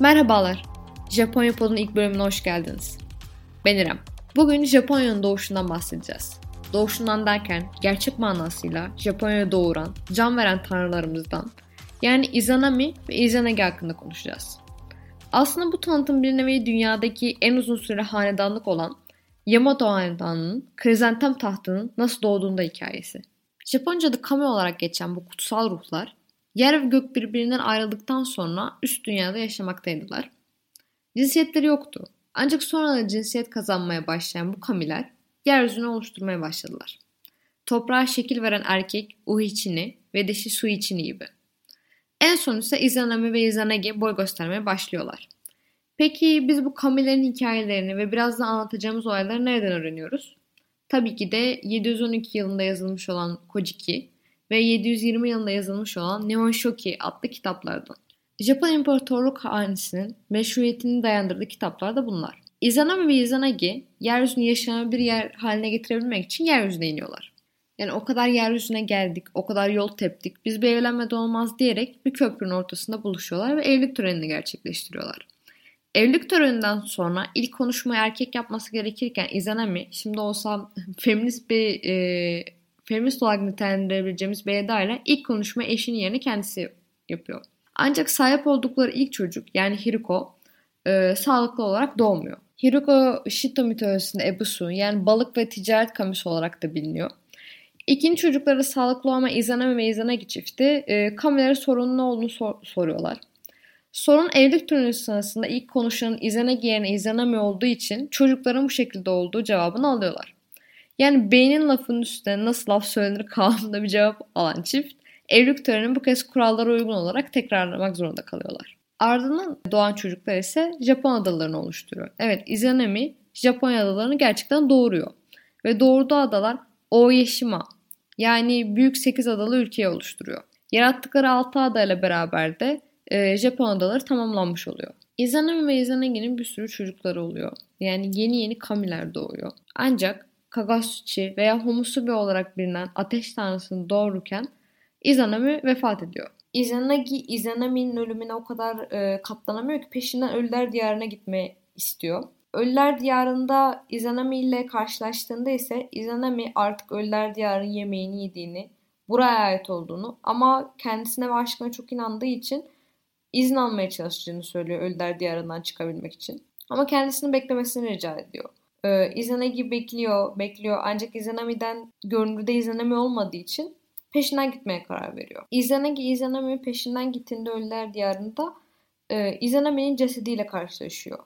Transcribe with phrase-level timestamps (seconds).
[0.00, 0.62] Merhabalar.
[1.10, 2.98] Japonya Pod'un ilk bölümüne hoş geldiniz.
[3.64, 3.98] Ben İrem.
[4.36, 6.40] Bugün Japonya'nın doğuşundan bahsedeceğiz.
[6.72, 11.50] Doğuşundan derken gerçek manasıyla Japonya'ya doğuran, can veren tanrılarımızdan
[12.02, 14.58] yani Izanami ve Izanagi hakkında konuşacağız.
[15.32, 18.96] Aslında bu tanıtım bir nevi dünyadaki en uzun süre hanedanlık olan
[19.46, 23.22] Yamato Hanedanı'nın krizantem tahtının nasıl doğduğunda hikayesi.
[23.64, 26.17] Japonca'da kami olarak geçen bu kutsal ruhlar
[26.54, 30.30] yer ve gök birbirinden ayrıldıktan sonra üst dünyada yaşamaktaydılar.
[31.16, 32.04] Cinsiyetleri yoktu.
[32.34, 35.10] Ancak sonra cinsiyet kazanmaya başlayan bu kamiler
[35.46, 36.98] yeryüzünü oluşturmaya başladılar.
[37.66, 41.24] Toprağa şekil veren erkek Uhichini ve dişi Suichini gibi.
[42.20, 45.28] En son ise Izanami ve Izanagi boy göstermeye başlıyorlar.
[45.96, 50.36] Peki biz bu kamilerin hikayelerini ve biraz da anlatacağımız olayları nereden öğreniyoruz?
[50.88, 54.10] Tabii ki de 712 yılında yazılmış olan Kojiki
[54.50, 57.96] ve 720 yılında yazılmış olan Nihon Shoki adlı kitaplardan.
[58.40, 62.40] Japon İmparatorluk hanesinin meşruiyetini dayandırdığı kitaplar da bunlar.
[62.60, 67.32] Izanami ve Izanagi yeryüzünü yaşayan bir yer haline getirebilmek için yeryüzüne iniyorlar.
[67.78, 72.12] Yani o kadar yeryüzüne geldik, o kadar yol teptik, biz bir evlenmeden olmaz diyerek bir
[72.12, 75.26] köprünün ortasında buluşuyorlar ve evlilik törenini gerçekleştiriyorlar.
[75.94, 82.44] Evlilik töreninden sonra ilk konuşmayı erkek yapması gerekirken Izanami, şimdi olsam feminist bir e,
[82.88, 86.72] feminist olarak nitelendirebileceğimiz bir edayla ilk konuşma eşinin yerine kendisi
[87.08, 87.44] yapıyor.
[87.74, 90.34] Ancak sahip oldukları ilk çocuk yani Hiriko
[90.86, 92.36] e, sağlıklı olarak doğmuyor.
[92.62, 97.10] Hiriko Shito mitolojisinde Ebusu yani balık ve ticaret kamusu olarak da biliniyor.
[97.86, 103.18] İkinci çocukları sağlıklı ama Izanami ve Izanagi çifti e, kamilere sorunun ne olduğunu sor- soruyorlar.
[103.92, 109.44] Sorun evlilik töreni sırasında ilk konuşanın Izanagi yerine Izanami olduğu için çocukların bu şekilde olduğu
[109.44, 110.37] cevabını alıyorlar.
[110.98, 114.94] Yani beynin lafının üstüne nasıl laf söylenir kavramında bir cevap alan çift
[115.28, 118.76] evlilik törenini bu kez kurallara uygun olarak tekrarlamak zorunda kalıyorlar.
[118.98, 122.10] Ardından doğan çocuklar ise Japon adalarını oluşturuyor.
[122.18, 125.10] Evet Izanami Japonya adalarını gerçekten doğuruyor.
[125.64, 126.56] Ve doğurduğu adalar
[126.90, 127.68] Oyeshima
[128.18, 130.42] yani büyük 8 adalı ülkeyi oluşturuyor.
[130.72, 134.92] Yarattıkları 6 adayla beraber de e, Japon adaları tamamlanmış oluyor.
[135.18, 137.52] Izanami ve Izanagi'nin bir sürü çocukları oluyor.
[137.80, 139.52] Yani yeni yeni kamiler doğuyor.
[139.74, 144.48] Ancak Kagasuchi veya Homusubi olarak bilinen ateş tanrısını doğururken
[145.02, 146.30] Izanami vefat ediyor.
[146.52, 152.24] Izanagi, Izanami'nin ölümüne o kadar e, katlanamıyor ki peşinden Ölüler Diyarı'na gitmeyi istiyor.
[152.54, 158.70] Ölüler Diyarı'nda Izanami ile karşılaştığında ise Izanami artık Ölüler Diyarı'nın yemeğini yediğini,
[159.08, 162.64] buraya ait olduğunu ama kendisine ve aşkına çok inandığı için
[163.32, 166.42] izin almaya çalıştığını söylüyor Ölüler Diyarı'ndan çıkabilmek için.
[166.70, 168.50] Ama kendisini beklemesini rica ediyor.
[168.88, 173.76] Ee, Izanagi bekliyor, bekliyor ancak Izanami'den görünürde Izanami olmadığı için
[174.12, 175.44] peşinden gitmeye karar veriyor.
[175.50, 178.54] Izanagi Izanami'nin peşinden gittiğinde Ölüler Diyarı'nda
[179.10, 181.18] e, Izanami'nin cesediyle karşılaşıyor.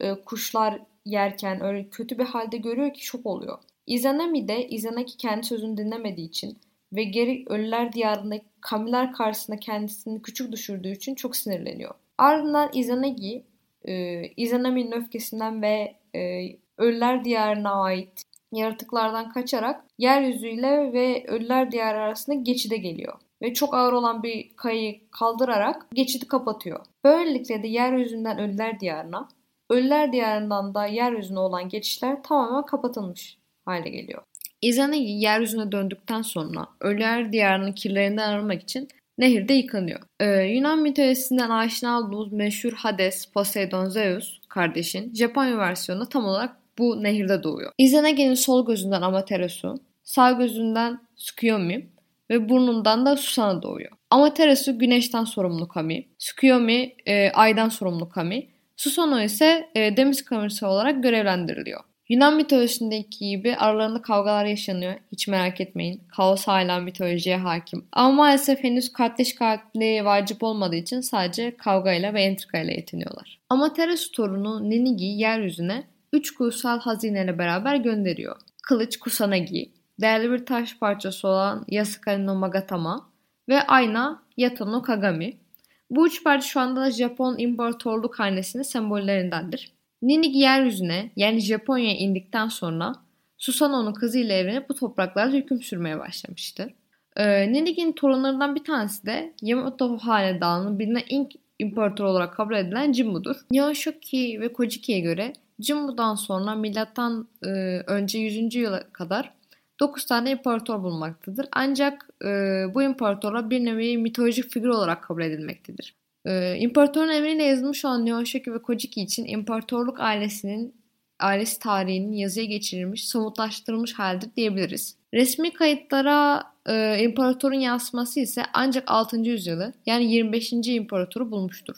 [0.00, 3.58] E, kuşlar yerken öyle kötü bir halde görüyor ki şok oluyor.
[3.86, 6.58] Izanami de Izanagi kendi sözünü dinlemediği için
[6.92, 11.94] ve geri Ölüler Diyarı'ndaki kamiler karşısında kendisini küçük düşürdüğü için çok sinirleniyor.
[12.18, 13.42] Ardından Izanagi
[13.84, 16.46] e, Izanami'nin öfkesinden ve e,
[16.80, 23.18] Ölüler Diyarı'na ait yaratıklardan kaçarak yeryüzüyle ve Ölüler Diyarı arasında geçide geliyor.
[23.42, 26.80] Ve çok ağır olan bir kayayı kaldırarak geçidi kapatıyor.
[27.04, 29.28] Böylelikle de yeryüzünden Ölüler Diyarı'na,
[29.70, 34.22] Ölüler Diyarı'ndan da yeryüzüne olan geçişler tamamen kapatılmış hale geliyor.
[34.62, 40.00] Izanagi yeryüzüne döndükten sonra Ölüler Diyarı'nın kirlerinden arınmak için nehirde yıkanıyor.
[40.20, 47.02] Ee, Yunan mitolojisinden aşina olduğumuz meşhur Hades, Poseidon, Zeus kardeşin Japonya versiyonu tam olarak bu
[47.02, 47.72] nehirde doğuyor.
[47.78, 51.90] Izanagi'nin sol gözünden Amaterasu, sağ gözünden Tsukuyomi
[52.30, 53.90] ve burnundan da Susana doğuyor.
[54.10, 61.02] Amaterasu güneşten sorumlu kami, Tsukuyomi e, aydan sorumlu kami, Susano ise e, deniz kamisi olarak
[61.02, 61.80] görevlendiriliyor.
[62.10, 64.94] Yunan mitolojisindeki gibi aralarında kavgalar yaşanıyor.
[65.12, 66.02] Hiç merak etmeyin.
[66.16, 67.84] Kaos hala mitolojiye hakim.
[67.92, 73.38] Ama maalesef henüz kardeş katli vacip olmadığı için sadece kavgayla ve entrikayla yetiniyorlar.
[73.48, 78.36] Amaterasu torunu Ninigi yeryüzüne 3 kutsal hazineyle beraber gönderiyor.
[78.62, 79.70] Kılıç Kusanagi,
[80.00, 83.10] değerli bir taş parçası olan Yasakari no Magatama
[83.48, 85.36] ve ayna Yato no Kagami.
[85.90, 89.72] Bu üç parça şu anda Japon İmparatorluk hanesinin sembollerindendir.
[90.02, 92.92] Ninigi yeryüzüne yani Japonya'ya indikten sonra
[93.38, 96.74] Susanoo'nun kızıyla evlenip bu topraklarda hüküm sürmeye başlamıştır.
[97.16, 103.36] Ee, Ninigi'nin torunlarından bir tanesi de Yamato Hanedanı'nın bilinen ilk imparator olarak kabul edilen Jimmu'dur.
[103.50, 107.48] Nihonshoki ve Kojiki'ye göre Jimmu'dan sonra milattan e,
[107.86, 108.54] önce 100.
[108.54, 109.34] yıla kadar
[109.80, 111.46] 9 tane imparator bulunmaktadır.
[111.52, 112.28] Ancak e,
[112.74, 116.00] bu imparatorlar bir nevi mitolojik figür olarak kabul edilmektedir.
[116.26, 120.74] Ee, İmparatorun emriyle yazılmış olan Nihonshoki ve Kojiki için imparatorluk ailesinin
[121.20, 124.96] ailesi tarihinin yazıya geçirilmiş, somutlaştırılmış haldir diyebiliriz.
[125.14, 129.16] Resmi kayıtlara e, imparatorun yansıması ise ancak 6.
[129.16, 130.52] yüzyılı yani 25.
[130.52, 131.76] imparatoru bulmuştur.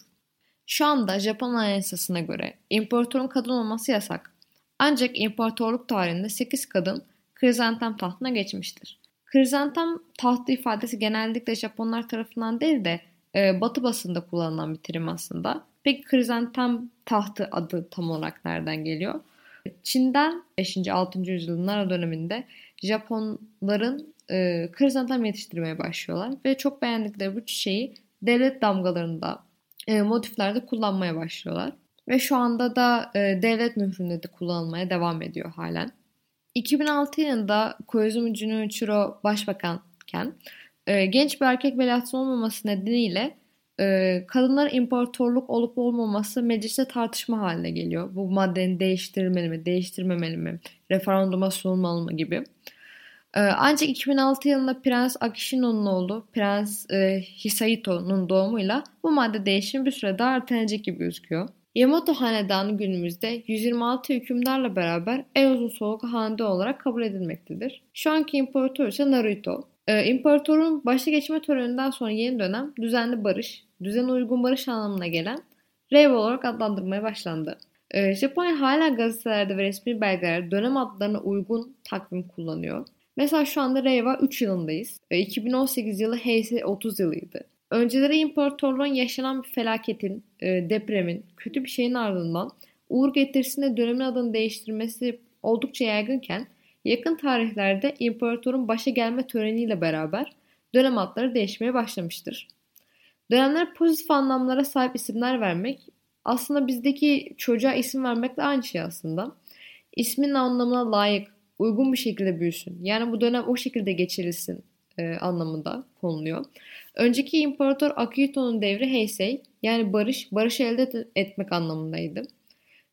[0.72, 4.32] Şu anda Japon Anayasası'na göre imparatorun kadın olması yasak.
[4.78, 7.04] Ancak imparatorluk tarihinde 8 kadın
[7.34, 8.98] krizantem tahtına geçmiştir.
[9.24, 9.88] Krizantem
[10.19, 13.00] tahtı ifadesi genellikle Japonlar tarafından değil de
[13.34, 15.64] e, Batı basında kullanılan bir terim aslında.
[15.84, 19.20] Peki krizantem tahtı adı tam olarak nereden geliyor?
[19.82, 20.88] Çin'den 5.
[20.88, 21.19] 6.
[21.19, 22.44] yüzyılın ara döneminde
[22.82, 29.42] Japonların e, krizantem yetiştirmeye başlıyorlar ve çok beğendikleri bu çiçeği devlet damgalarında
[29.87, 31.73] e, motiflerde kullanmaya başlıyorlar.
[32.08, 35.93] Ve şu anda da e, devlet mühründe de kullanılmaya devam ediyor halen.
[36.55, 40.32] 2006 yılında Koizumi Junichiro başbakanken
[40.87, 43.37] e, genç bir erkek veliahtı olmaması nedeniyle
[43.81, 48.14] e, kadınlar imparatorluk olup olmaması mecliste tartışma haline geliyor.
[48.14, 52.44] Bu maddenin değiştirilmeli mi, değiştirmemeli mi, referanduma sunulmalı mı gibi.
[53.34, 59.90] E, ancak 2006 yılında Prens Akishino'nun oğlu Prens e, Hisahito'nun doğumuyla bu madde değişimi bir
[59.90, 61.49] süre daha ertelenecek gibi gözüküyor.
[61.75, 67.82] Yamato Hanedanı günümüzde 126 hükümdarla beraber en uzun soluklu hanede olarak kabul edilmektedir.
[67.94, 69.69] Şu anki imparator ise Naruto.
[69.87, 75.38] Ee, imparatorun başta geçme töreninden sonra yeni dönem düzenli barış, düzene uygun barış anlamına gelen
[75.93, 77.58] Reiwa olarak adlandırmaya başlandı.
[77.90, 82.87] Ee, Japonya hala gazetelerde ve resmi belgelerde dönem adlarına uygun takvim kullanıyor.
[83.17, 85.00] Mesela şu anda Reiwa 3 yılındayız.
[85.11, 87.44] Ee, 2018 yılı Heisei 30 yılıydı.
[87.70, 92.50] Önceleri imparatorluğun yaşanan bir felaketin, e, depremin, kötü bir şeyin ardından
[92.88, 96.47] uğur getirisinde dönemin adını değiştirmesi oldukça yaygınken
[96.85, 100.32] yakın tarihlerde imparatorun başa gelme töreniyle beraber
[100.75, 102.49] dönem adları değişmeye başlamıştır.
[103.31, 105.81] Dönemler pozitif anlamlara sahip isimler vermek
[106.25, 109.32] aslında bizdeki çocuğa isim vermekle aynı şey aslında.
[109.97, 112.78] İsmin anlamına layık, uygun bir şekilde büyüsün.
[112.82, 114.64] Yani bu dönem o şekilde geçirilsin
[114.99, 116.44] e, anlamında konuluyor.
[116.94, 122.22] Önceki imparator Akihito'nun devri Heisei yani barış, barış elde etmek anlamındaydı.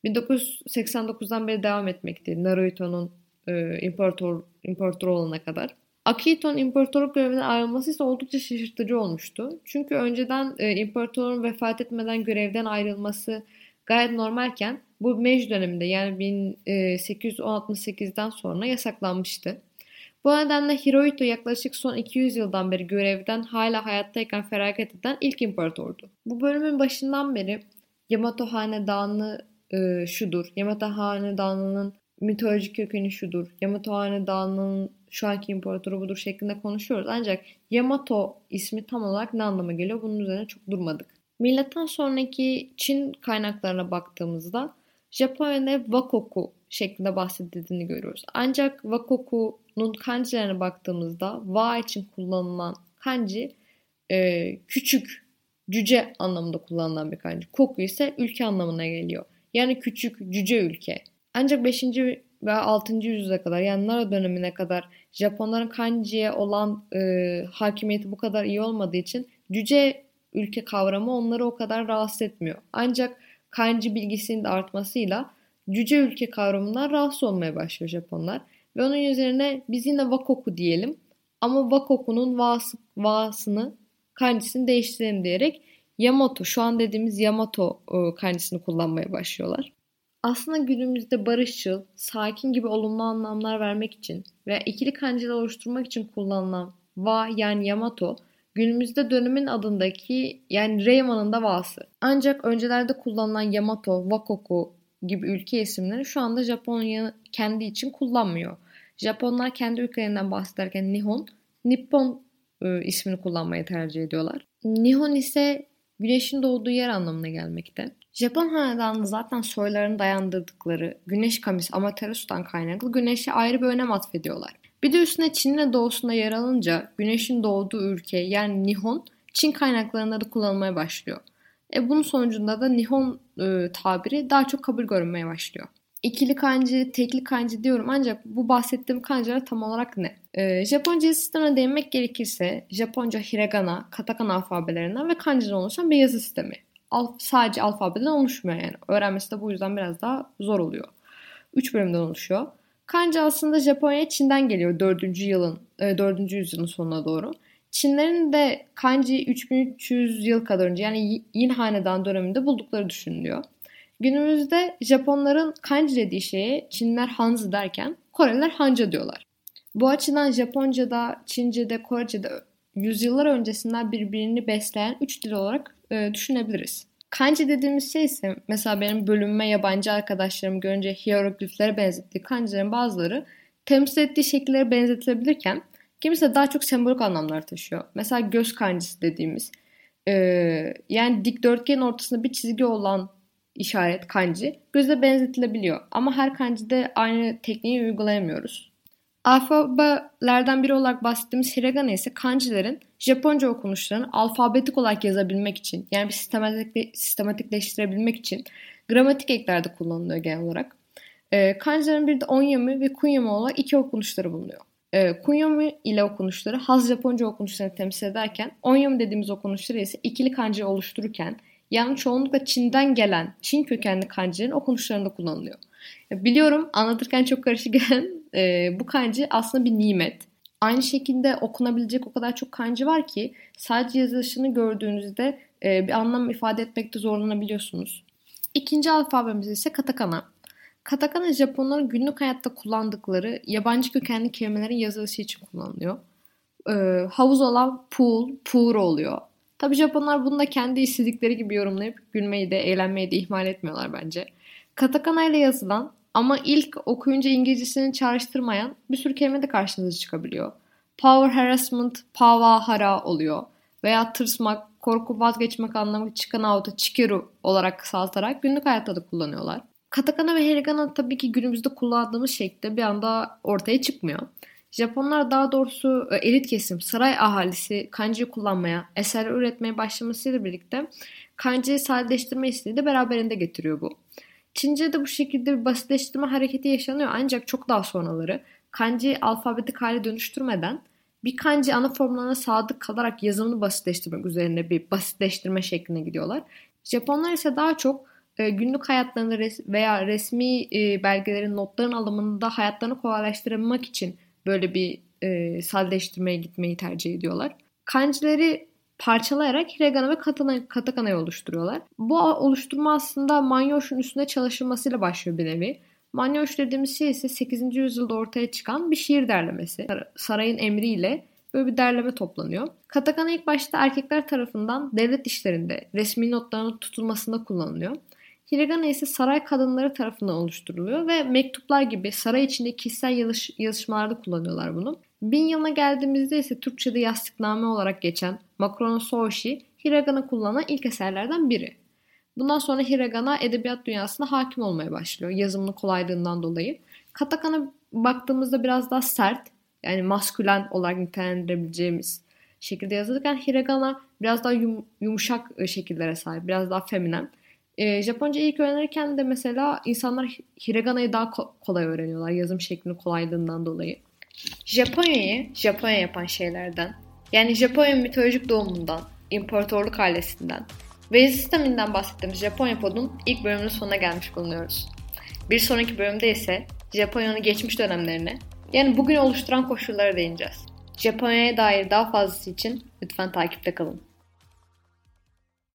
[0.05, 3.11] 1989'dan beri devam etmekti Naruto'nun
[3.47, 5.75] e, imparator, imparator olana kadar.
[6.05, 9.59] Akihito'nun imparatorluk görevinden ayrılması ise oldukça şaşırtıcı olmuştu.
[9.65, 13.43] Çünkü önceden e, imparatorun vefat etmeden görevden ayrılması
[13.89, 16.17] gayet normalken bu Meiji döneminde yani
[16.67, 19.61] 1868'den e, sonra yasaklanmıştı.
[20.23, 26.09] Bu nedenle Hirohito yaklaşık son 200 yıldan beri görevden hala hayattayken feragat eden ilk imparatordu.
[26.25, 27.59] Bu bölümün başından beri
[28.09, 36.17] Yamato Hanedanı e, şudur, Yamato Hanedanı'nın mitolojik kökeni şudur, Yamato Hanedanı'nın şu anki imparatoru budur
[36.17, 37.07] şeklinde konuşuyoruz.
[37.09, 37.41] Ancak
[37.71, 41.18] Yamato ismi tam olarak ne anlama geliyor bunun üzerine çok durmadık.
[41.39, 44.73] Milattan sonraki Çin kaynaklarına baktığımızda
[45.11, 48.23] Japonya'da Wakoku şeklinde bahsedildiğini görüyoruz.
[48.33, 53.51] Ancak Wakoku'nun kanjilerine baktığımızda wa için kullanılan kanji
[54.11, 55.25] e, küçük,
[55.69, 57.51] cüce anlamında kullanılan bir kanji.
[57.51, 59.25] Koku ise ülke anlamına geliyor.
[59.53, 61.03] Yani küçük, cüce ülke.
[61.33, 61.83] Ancak 5.
[62.43, 62.93] ve 6.
[62.93, 66.99] yüzyıla kadar yani Nara dönemine kadar Japonların kanjiye olan e,
[67.51, 72.57] hakimiyeti bu kadar iyi olmadığı için cüce ülke kavramı onları o kadar rahatsız etmiyor.
[72.73, 75.29] Ancak kanji bilgisinin de artmasıyla
[75.69, 78.41] cüce ülke kavramından rahatsız olmaya başlıyor Japonlar.
[78.77, 80.97] Ve onun üzerine biz yine Wakoku diyelim
[81.41, 83.73] ama Wakoku'nun va'sı, va'sını
[84.13, 85.61] kanjisini değiştirelim diyerek
[85.97, 89.73] Yamato şu an dediğimiz Yamato e, kanjisini kullanmaya başlıyorlar.
[90.23, 96.73] Aslında günümüzde barışçıl, sakin gibi olumlu anlamlar vermek için ve ikili kanjiler oluşturmak için kullanılan
[96.95, 98.15] wa yani Yamato
[98.59, 101.81] günümüzde dönemin adındaki yani Reiman'ın da va'sı.
[102.01, 108.57] Ancak öncelerde kullanılan Yamato, Wakoku gibi ülke isimleri şu anda Japonya kendi için kullanmıyor.
[108.97, 111.27] Japonlar kendi ülkelerinden bahsederken Nihon,
[111.65, 112.21] Nippon
[112.61, 114.45] e, ismini kullanmayı tercih ediyorlar.
[114.63, 115.65] Nihon ise
[115.99, 117.91] güneşin doğduğu yer anlamına gelmekte.
[118.13, 124.58] Japon hanedanı zaten soylarını dayandırdıkları Güneş Kamis Amaterasu'dan kaynaklı güneşe ayrı bir önem atfediyorlar.
[124.83, 130.29] Bir de üstüne Çin'in doğusunda yer alınca güneşin doğduğu ülke yani Nihon Çin kaynaklarında da
[130.29, 131.19] kullanılmaya başlıyor.
[131.73, 135.67] E bunun sonucunda da Nihon e, tabiri daha çok kabul görmeye başlıyor.
[136.03, 140.15] İkili kanji, tekli kanji diyorum ancak bu bahsettiğim kanjiler tam olarak ne?
[140.33, 146.55] E, Japonca sistemine değinmek gerekirse Japonca hiragana, katakana alfabelerinden ve kanjiden oluşan bir yazı sistemi.
[146.91, 148.75] Al, sadece alfabeden oluşmuyor yani.
[148.87, 150.87] Öğrenmesi de bu yüzden biraz daha zor oluyor.
[151.53, 152.47] Üç bölümden oluşuyor.
[152.89, 155.19] Kanji aslında Japonya Çin'den geliyor 4.
[155.19, 156.19] yılın, 4.
[156.19, 157.31] E, yüzyılın sonuna doğru.
[157.71, 163.43] Çinlerin de kanji 3300 yıl kadar önce yani Yin Hanedan döneminde buldukları düşünülüyor.
[163.99, 169.23] Günümüzde Japonların kanji dediği şeye Çinler hanzi derken Koreliler hanca diyorlar.
[169.75, 172.29] Bu açıdan Japonca'da, Çince'de, Korece'de
[172.75, 176.88] yüzyıllar öncesinden birbirini besleyen üç dil olarak e, düşünebiliriz.
[177.09, 183.25] Kanji dediğimiz şey ise mesela benim bölünme yabancı arkadaşlarım görünce hierogliflere benzettiği kanjilerin bazıları
[183.65, 185.61] temsil ettiği şekillere benzetilebilirken
[186.01, 187.83] kimisi daha çok sembolik anlamlar taşıyor.
[187.95, 189.51] Mesela göz kancisi dediğimiz
[190.07, 190.13] e,
[190.89, 193.09] yani dikdörtgenin ortasında bir çizgi olan
[193.55, 195.81] işaret kanji göze benzetilebiliyor.
[195.91, 198.71] Ama her kancide aynı tekniği uygulayamıyoruz.
[199.23, 206.13] Alfabelerden biri olarak bahsettiğimiz hiragana ise kanjilerin Japonca okunuşlarını alfabetik olarak yazabilmek için yani bir
[206.13, 208.43] sistematik, sistematikleştirebilmek için
[208.89, 210.75] gramatik eklerde kullanılıyor genel olarak.
[211.31, 214.61] E, kanjilerin bir de onyami ve kunyami olarak iki okunuşları bulunuyor.
[214.93, 220.65] E, kunyami ile okunuşları Haz Japonca okunuşlarını temsil ederken onyami dediğimiz okunuşları ise ikili kanji
[220.65, 221.35] oluştururken
[221.71, 225.57] yani çoğunlukla Çin'den gelen Çin kökenli kanjilerin okunuşlarında kullanılıyor.
[226.11, 230.28] Biliyorum anlatırken çok karışık gelen e, bu kanji aslında bir nimet.
[230.61, 236.29] Aynı şekilde okunabilecek o kadar çok kanji var ki sadece yazılışını gördüğünüzde e, bir anlam
[236.29, 238.03] ifade etmekte zorlanabiliyorsunuz.
[238.53, 240.25] İkinci alfabemiz ise katakana.
[240.83, 245.97] Katakana Japonların günlük hayatta kullandıkları yabancı kökenli kelimelerin yazılışı için kullanılıyor.
[246.69, 246.73] E,
[247.11, 249.21] havuz olan pool, pool oluyor.
[249.57, 254.25] Tabi Japonlar bunu da kendi istedikleri gibi yorumlayıp gülmeyi de eğlenmeyi de ihmal etmiyorlar bence.
[254.75, 260.51] Katakana ile yazılan ama ilk okuyunca İngilizcesini çağrıştırmayan bir sürü kelime de karşınıza çıkabiliyor.
[260.97, 263.43] Power harassment, pavahara oluyor.
[263.83, 269.61] Veya tırsmak, korku vazgeçmek anlamı çıkan auto, chikeru olarak kısaltarak günlük hayatta da kullanıyorlar.
[269.89, 274.19] Katakana ve hiragana tabii ki günümüzde kullandığımız şekilde bir anda ortaya çıkmıyor.
[274.71, 280.87] Japonlar daha doğrusu e, elit kesim, saray ahalisi kanji kullanmaya, eser üretmeye başlamasıyla birlikte
[281.35, 283.97] kanjiyi sadeleştirme isteği de beraberinde getiriyor bu.
[284.53, 288.41] Çince'de bu şekilde bir basitleştirme hareketi yaşanıyor ancak çok daha sonraları
[288.71, 290.81] kanji alfabetik hale dönüştürmeden
[291.23, 296.43] bir kanji ana formlarına sadık kalarak yazımını basitleştirmek üzerine bir basitleştirme şekline gidiyorlar.
[296.83, 298.05] Japonlar ise daha çok
[298.37, 304.99] e, günlük hayatlarını res- veya resmi e, belgelerin notların alımında hayatlarını kolaylaştırmak için böyle bir
[305.21, 307.55] e, sadeleştirmeye gitmeyi tercih ediyorlar.
[307.85, 308.68] Kanjileri
[308.99, 311.81] parçalayarak hiragana ve katana, katakana'yı oluşturuyorlar.
[311.99, 315.79] Bu oluşturma aslında manyosh'un üstünde çalışılmasıyla başlıyor bir nevi.
[316.13, 317.75] Manyosh dediğimiz şey ise 8.
[317.75, 319.87] yüzyılda ortaya çıkan bir şiir derlemesi.
[320.15, 322.67] Sarayın emriyle böyle bir derleme toplanıyor.
[322.87, 327.95] Katakana ilk başta erkekler tarafından devlet işlerinde resmi notlarının tutulmasında kullanılıyor.
[328.51, 334.75] Hiragana ise saray kadınları tarafından oluşturuluyor ve mektuplar gibi saray içinde kişisel yazış, yazışmalarda kullanıyorlar
[334.75, 334.99] bunu.
[335.21, 341.75] Bin yılına geldiğimizde ise Türkçe'de yastıkname olarak geçen Makrono Soshi, Hiragana kullanan ilk eserlerden biri.
[342.37, 346.77] Bundan sonra Hiragana edebiyat dünyasına hakim olmaya başlıyor yazımının kolaylığından dolayı.
[347.13, 349.47] Katakana baktığımızda biraz daha sert
[349.83, 352.21] yani maskülen olarak nitelendirebileceğimiz
[352.59, 357.29] şekilde yazılırken Hiragana biraz daha yum, yumuşak e, şekillere sahip, biraz daha feminen.
[357.79, 363.65] E, Japonca ilk öğrenirken de mesela insanlar Hiragana'yı daha ko- kolay öğreniyorlar yazım şeklinin kolaylığından
[363.65, 363.99] dolayı.
[364.65, 366.95] Japonya'yı Japonya yapan şeylerden
[367.31, 370.65] yani Japonya mitolojik doğumundan, imparatorluk ailesinden
[371.11, 374.89] ve sisteminden bahsettiğimiz Japonya Pod'un ilk bölümünün sonuna gelmiş bulunuyoruz.
[375.49, 378.39] Bir sonraki bölümde ise Japonya'nın geçmiş dönemlerine
[378.73, 380.65] yani bugün oluşturan koşullara değineceğiz.
[380.97, 384.08] Japonya'ya dair daha fazlası için lütfen takipte kalın.